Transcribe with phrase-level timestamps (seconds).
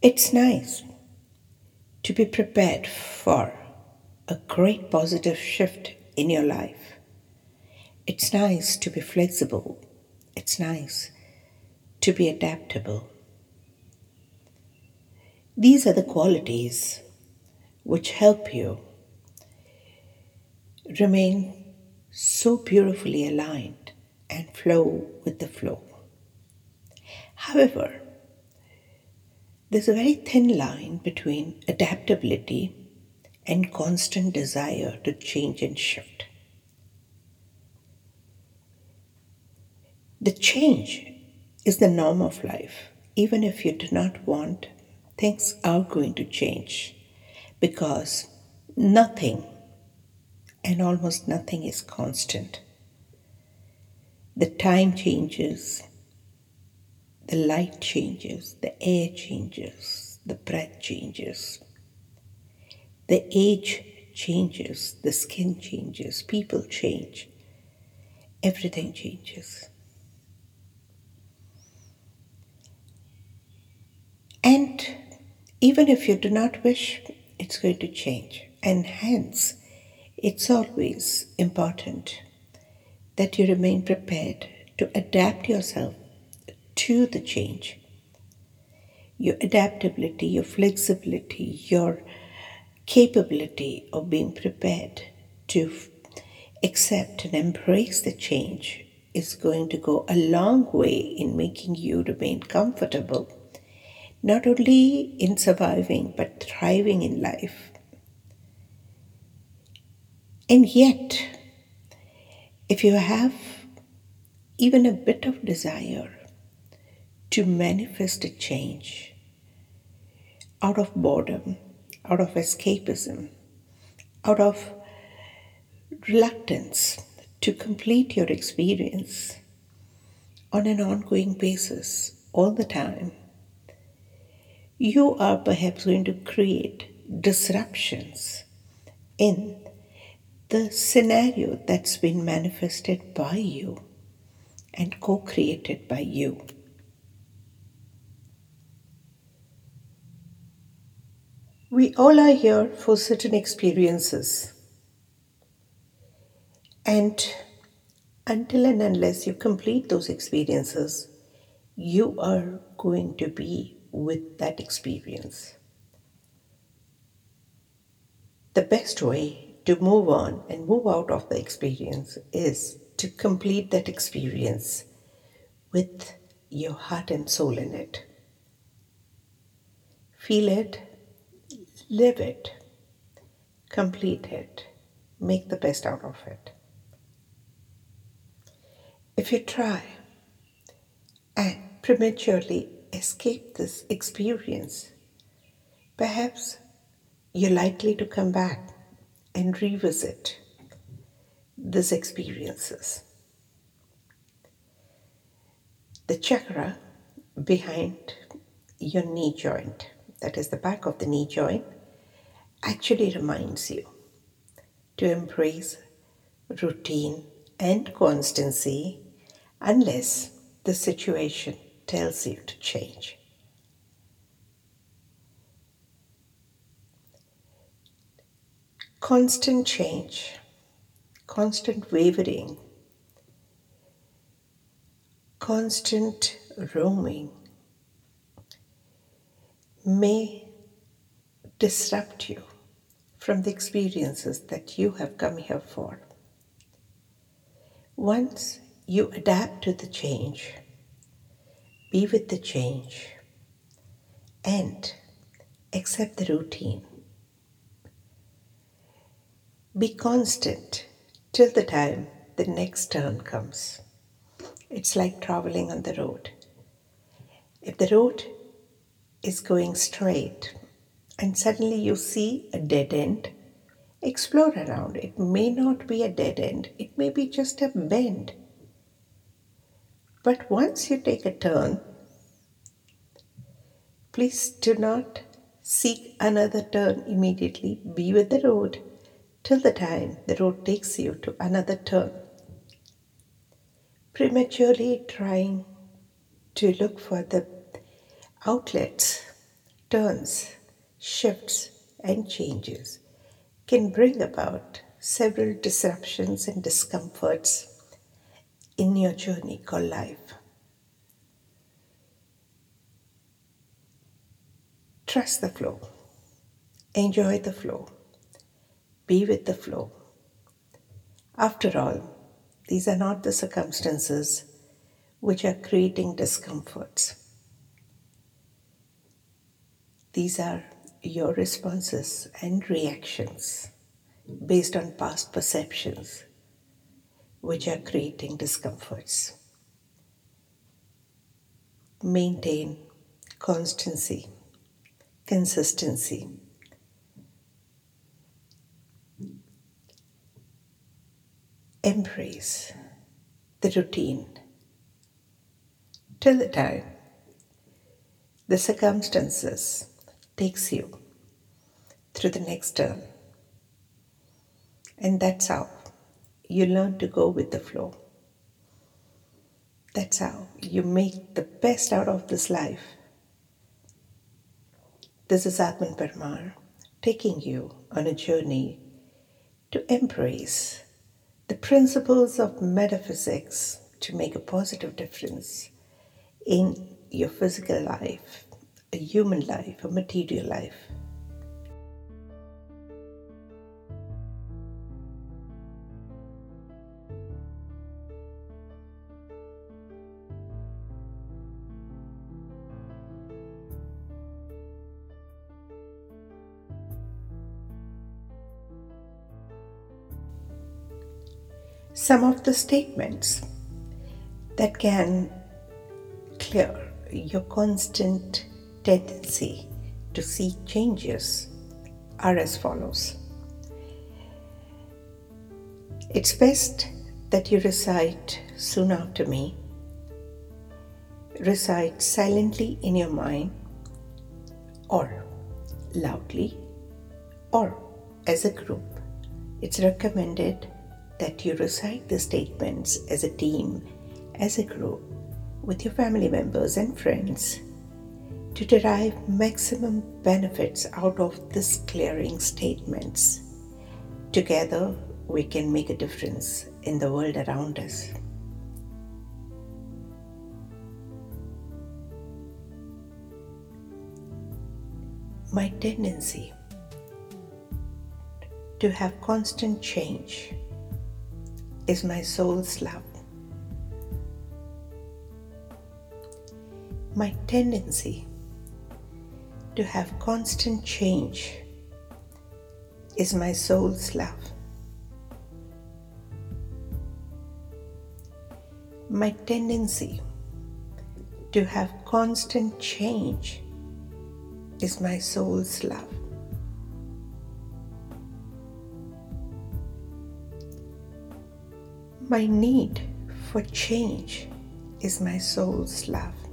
[0.00, 0.84] It's nice
[2.04, 3.52] to be prepared for
[4.28, 6.92] a great positive shift in your life.
[8.06, 9.84] It's nice to be flexible.
[10.36, 11.10] It's nice
[12.00, 13.08] to be adaptable.
[15.56, 17.02] These are the qualities
[17.82, 18.78] which help you
[21.00, 21.74] remain
[22.12, 23.90] so beautifully aligned
[24.30, 25.82] and flow with the flow.
[27.34, 28.00] However,
[29.70, 32.74] there's a very thin line between adaptability
[33.46, 36.26] and constant desire to change and shift.
[40.20, 41.06] The change
[41.64, 42.88] is the norm of life.
[43.14, 44.68] Even if you do not want,
[45.16, 46.96] things are going to change
[47.60, 48.26] because
[48.76, 49.44] nothing
[50.64, 52.60] and almost nothing is constant.
[54.36, 55.82] The time changes,
[57.28, 61.60] the light changes, the air changes, the breath changes,
[63.06, 63.84] the age
[64.14, 67.28] changes, the skin changes, people change,
[68.42, 69.68] everything changes.
[74.42, 74.86] And
[75.60, 77.02] even if you do not wish,
[77.38, 78.44] it's going to change.
[78.62, 79.54] And hence,
[80.16, 82.22] it's always important
[83.16, 84.46] that you remain prepared
[84.78, 85.94] to adapt yourself
[86.78, 87.80] to the change.
[89.16, 92.02] Your adaptability, your flexibility, your
[92.86, 95.02] capability of being prepared
[95.48, 95.72] to
[96.62, 102.02] accept and embrace the change is going to go a long way in making you
[102.02, 103.28] remain comfortable,
[104.22, 107.72] not only in surviving but thriving in life.
[110.48, 111.26] And yet,
[112.68, 113.34] if you have
[114.58, 116.17] even a bit of desire
[117.30, 119.14] to manifest a change
[120.62, 121.56] out of boredom,
[122.04, 123.28] out of escapism,
[124.24, 124.72] out of
[126.08, 126.98] reluctance
[127.40, 129.36] to complete your experience
[130.52, 133.12] on an ongoing basis all the time,
[134.78, 136.86] you are perhaps going to create
[137.20, 138.44] disruptions
[139.18, 139.60] in
[140.48, 143.82] the scenario that's been manifested by you
[144.72, 146.46] and co created by you.
[151.70, 154.54] We all are here for certain experiences.
[156.86, 157.22] And
[158.26, 161.08] until and unless you complete those experiences,
[161.76, 165.56] you are going to be with that experience.
[168.54, 173.70] The best way to move on and move out of the experience is to complete
[173.72, 174.86] that experience
[175.70, 176.14] with
[176.48, 178.06] your heart and soul in it.
[180.16, 180.87] Feel it
[181.88, 182.52] live it,
[183.68, 184.66] complete it,
[185.20, 186.52] make the best out of it.
[189.16, 189.82] If you try
[191.36, 194.90] and prematurely escape this experience,
[195.96, 196.58] perhaps
[197.32, 198.70] you're likely to come back
[199.34, 200.38] and revisit
[201.56, 203.02] these experiences.
[206.06, 206.78] The chakra
[207.44, 208.14] behind
[208.78, 209.90] your knee joint,
[210.20, 211.64] that is the back of the knee joint,
[212.62, 213.88] actually reminds you
[214.96, 215.76] to embrace
[216.62, 217.24] routine
[217.60, 219.00] and constancy
[219.60, 220.30] unless
[220.64, 223.18] the situation tells you to change.
[229.00, 230.34] Constant change,
[231.26, 232.58] constant wavering,
[235.38, 236.36] constant
[236.74, 237.30] roaming
[239.88, 240.44] may
[241.58, 242.42] disrupt you
[243.16, 246.00] from the experiences that you have come here for.
[247.96, 250.52] Once you adapt to the change,
[251.90, 253.08] be with the change,
[254.44, 254.92] and
[255.72, 256.84] accept the routine.
[259.76, 260.86] Be constant
[261.32, 263.80] till the time the next turn comes.
[264.68, 266.30] It's like traveling on the road.
[267.62, 268.24] If the road
[269.22, 270.54] is going straight,
[271.18, 273.30] and suddenly you see a dead end,
[274.00, 274.96] explore around.
[274.96, 278.32] It may not be a dead end, it may be just a bend.
[280.22, 281.80] But once you take a turn,
[284.12, 285.22] please do not
[285.62, 287.80] seek another turn immediately.
[287.94, 288.82] Be with the road
[289.42, 292.12] till the time the road takes you to another turn.
[294.12, 295.64] Prematurely trying
[296.56, 297.57] to look for the
[298.46, 299.24] outlets
[299.90, 300.54] turns,
[300.98, 301.70] shifts,
[302.00, 303.00] and changes
[303.66, 307.66] can bring about several disruptions and discomforts
[308.76, 310.34] in your journey called life.
[315.06, 315.80] Trust the flow,
[316.94, 317.88] enjoy the flow,
[319.06, 319.90] be with the flow.
[321.36, 322.14] After all,
[322.68, 324.44] these are not the circumstances
[325.20, 327.27] which are creating discomforts.
[330.12, 330.64] These are
[331.02, 333.70] your responses and reactions
[334.44, 336.24] based on past perceptions
[337.40, 339.34] which are creating discomforts.
[342.02, 342.78] Maintain
[343.38, 344.28] constancy,
[345.26, 346.28] consistency.
[351.84, 352.72] Embrace
[353.60, 354.38] the routine
[356.20, 356.84] till the time
[358.48, 359.86] the circumstances
[360.38, 360.98] takes you
[362.14, 363.02] through the next turn.
[364.96, 365.68] And that's how
[366.48, 367.94] you learn to go with the flow.
[369.94, 372.94] That's how you make the best out of this life.
[375.28, 376.54] This is Atman Parmar
[377.02, 378.80] taking you on a journey
[379.72, 380.84] to embrace
[381.48, 385.70] the principles of metaphysics to make a positive difference
[386.46, 388.47] in your physical life
[388.92, 390.74] a human life, a material life.
[411.92, 413.42] Some of the statements
[414.56, 415.30] that can
[416.38, 418.46] clear your constant
[418.84, 419.68] tendency
[420.14, 421.48] to seek changes
[422.18, 423.16] are as follows
[426.10, 426.88] It's best
[427.28, 429.58] that you recite soon after me.
[431.38, 433.50] Recite silently in your mind,
[434.88, 435.22] or
[435.94, 436.56] loudly,
[437.52, 437.76] or
[438.26, 438.82] as a group.
[439.60, 440.66] It's recommended
[441.18, 443.86] that you recite the statements as a team,
[444.36, 445.02] as a group,
[445.62, 447.60] with your family members and friends
[448.58, 453.42] to derive maximum benefits out of this clearing statements.
[454.32, 454.96] Together,
[455.28, 458.12] we can make a difference in the world around us.
[465.52, 466.52] My tendency
[468.80, 470.52] to have constant change
[471.86, 473.04] is my soul's love.
[477.14, 478.27] My tendency
[479.78, 481.54] to have constant change
[483.16, 484.34] is my soul's love.
[489.08, 490.20] My tendency
[491.52, 493.62] to have constant change
[494.82, 496.12] is my soul's love.
[502.28, 503.00] My need
[503.52, 504.48] for change
[505.00, 506.47] is my soul's love.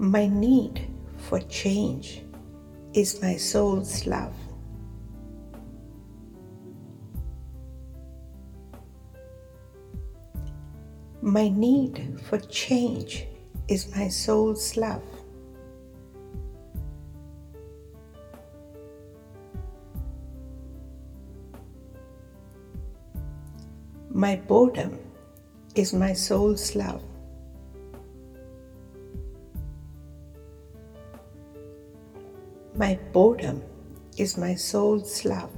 [0.00, 0.88] My need
[1.28, 2.22] for change
[2.94, 4.32] is my soul's love.
[11.20, 13.26] My need for change
[13.68, 15.02] is my soul's love.
[24.08, 24.98] My boredom
[25.74, 27.09] is my soul's love.
[32.80, 33.62] My boredom
[34.16, 35.50] is my soul's love.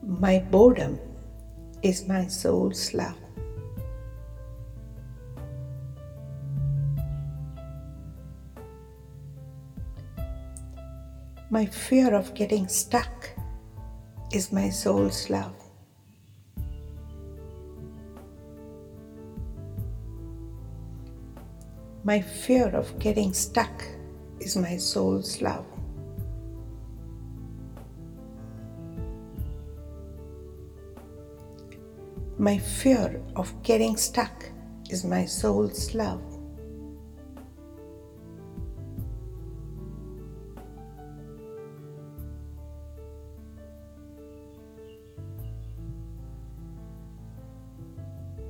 [0.00, 1.00] My boredom
[1.82, 3.18] is my soul's love.
[11.50, 13.28] My fear of getting stuck
[14.30, 15.61] is my soul's love.
[22.04, 23.84] My fear of getting stuck
[24.40, 25.64] is my soul's love.
[32.38, 34.50] My fear of getting stuck
[34.90, 36.20] is my soul's love.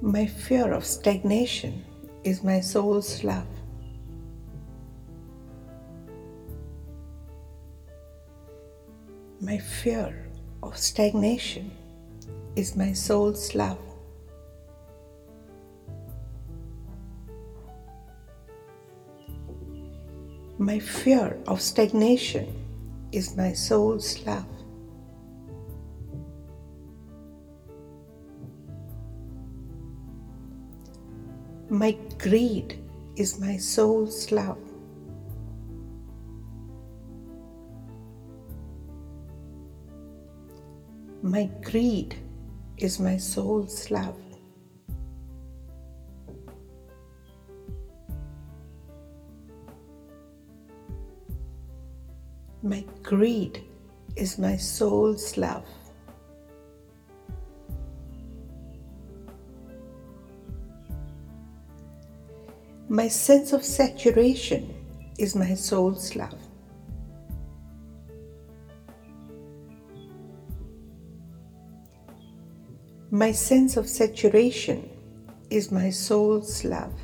[0.01, 1.85] My fear of stagnation
[2.25, 3.47] is my soul's love.
[9.41, 10.29] My fear
[10.63, 11.73] of stagnation
[12.55, 13.79] is my soul's love.
[20.59, 22.55] My fear of stagnation
[23.11, 24.47] is my soul's love.
[32.23, 32.79] Greed
[33.17, 34.57] is my soul's love.
[41.21, 42.15] My greed
[42.79, 44.17] is my soul's love.
[52.63, 53.65] My greed
[54.15, 55.82] is my soul's love.
[63.03, 64.73] My sense of saturation
[65.19, 66.39] is my soul's love.
[73.11, 74.89] My sense of saturation
[75.51, 76.95] is my soul's love.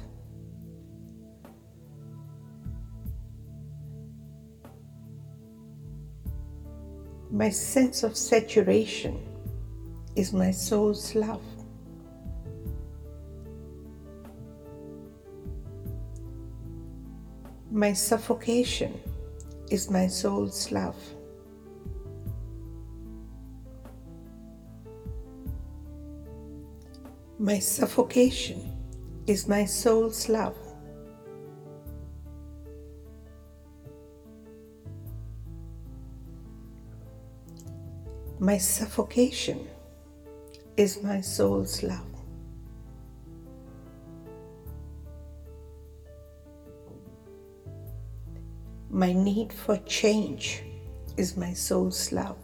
[7.29, 9.19] My sense of saturation
[10.15, 11.58] is my soul's love.
[17.79, 19.01] My suffocation
[19.71, 20.97] is my soul's love.
[27.39, 28.77] My suffocation
[29.29, 30.57] is my soul's love.
[38.41, 39.69] My suffocation
[40.77, 42.08] is my soul's love.
[48.99, 50.65] My need for change
[51.17, 52.37] is my soul's love.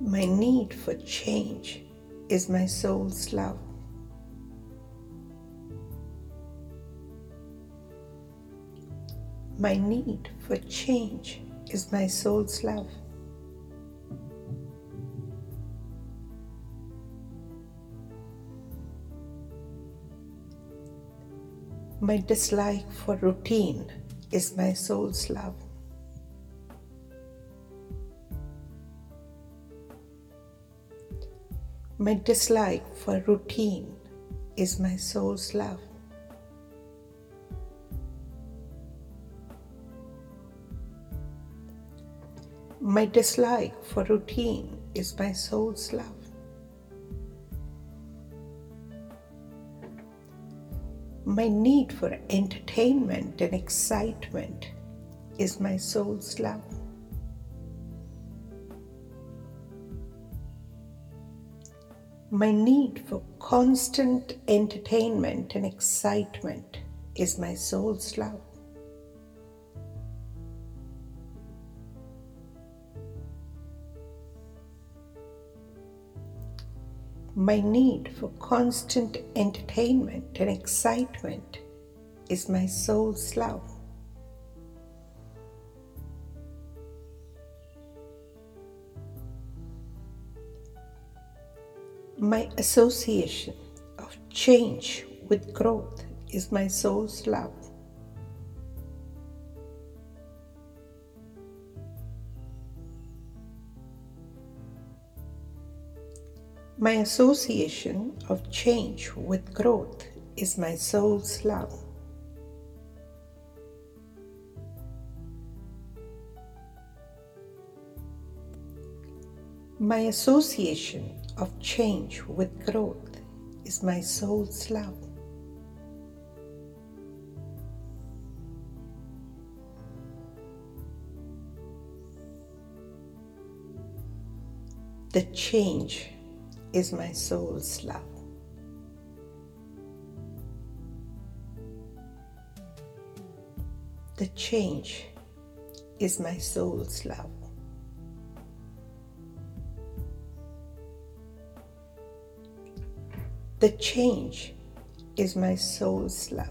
[0.00, 1.82] My need for change
[2.28, 3.58] is my soul's love.
[9.58, 13.01] My need for change is my soul's love.
[22.04, 23.86] My dislike for routine
[24.32, 25.54] is my soul's love.
[31.98, 33.94] My dislike for routine
[34.56, 35.78] is my soul's love.
[42.80, 46.21] My dislike for routine is my soul's love.
[51.24, 54.70] My need for entertainment and excitement
[55.38, 56.64] is my soul's love.
[62.30, 66.78] My need for constant entertainment and excitement
[67.14, 68.40] is my soul's love.
[77.42, 81.58] My need for constant entertainment and excitement
[82.28, 83.68] is my soul's love.
[92.16, 93.54] My association
[93.98, 97.61] of change with growth is my soul's love.
[106.82, 110.04] My association of change with growth
[110.36, 111.72] is my soul's love.
[119.78, 123.20] My association of change with growth
[123.64, 124.98] is my soul's love.
[135.12, 136.11] The change
[136.72, 138.00] is my soul's love.
[144.16, 145.06] The change
[145.98, 147.30] is my soul's love.
[153.58, 154.54] The change
[155.16, 156.48] is my soul's love.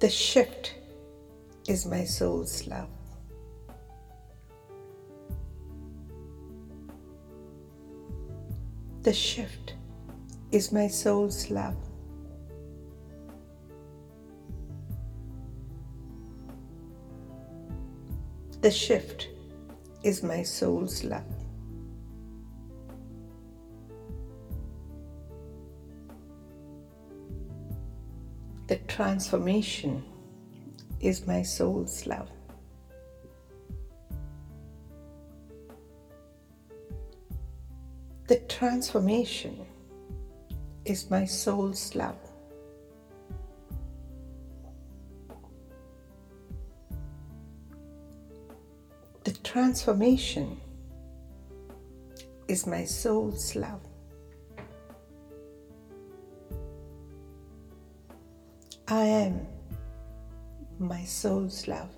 [0.00, 0.74] The shift
[1.66, 2.88] is my soul's love.
[9.02, 9.74] The shift
[10.50, 11.76] is my soul's love.
[18.60, 19.28] The shift
[20.02, 21.22] is my soul's love.
[28.68, 30.02] The transformation
[31.04, 32.30] is my soul's love.
[38.26, 39.66] The transformation
[40.86, 42.16] is my soul's love.
[49.24, 50.58] The transformation
[52.48, 53.82] is my soul's love.
[58.88, 59.53] I am
[60.84, 61.88] my soul's love.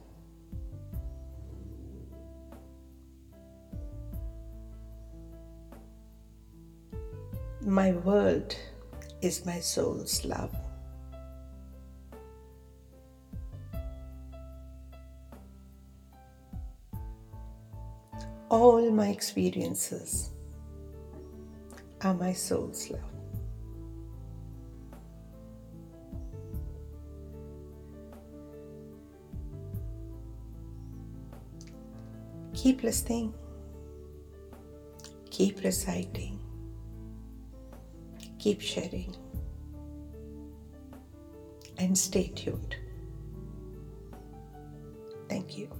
[7.63, 8.57] My world
[9.23, 10.55] is my soul's love.
[18.49, 20.31] All my experiences
[22.03, 23.16] are my soul's love.
[32.67, 33.33] Keep listening,
[35.31, 36.41] keep reciting,
[38.41, 39.15] keep sharing,
[41.79, 42.75] and stay tuned.
[45.29, 45.71] Thank you.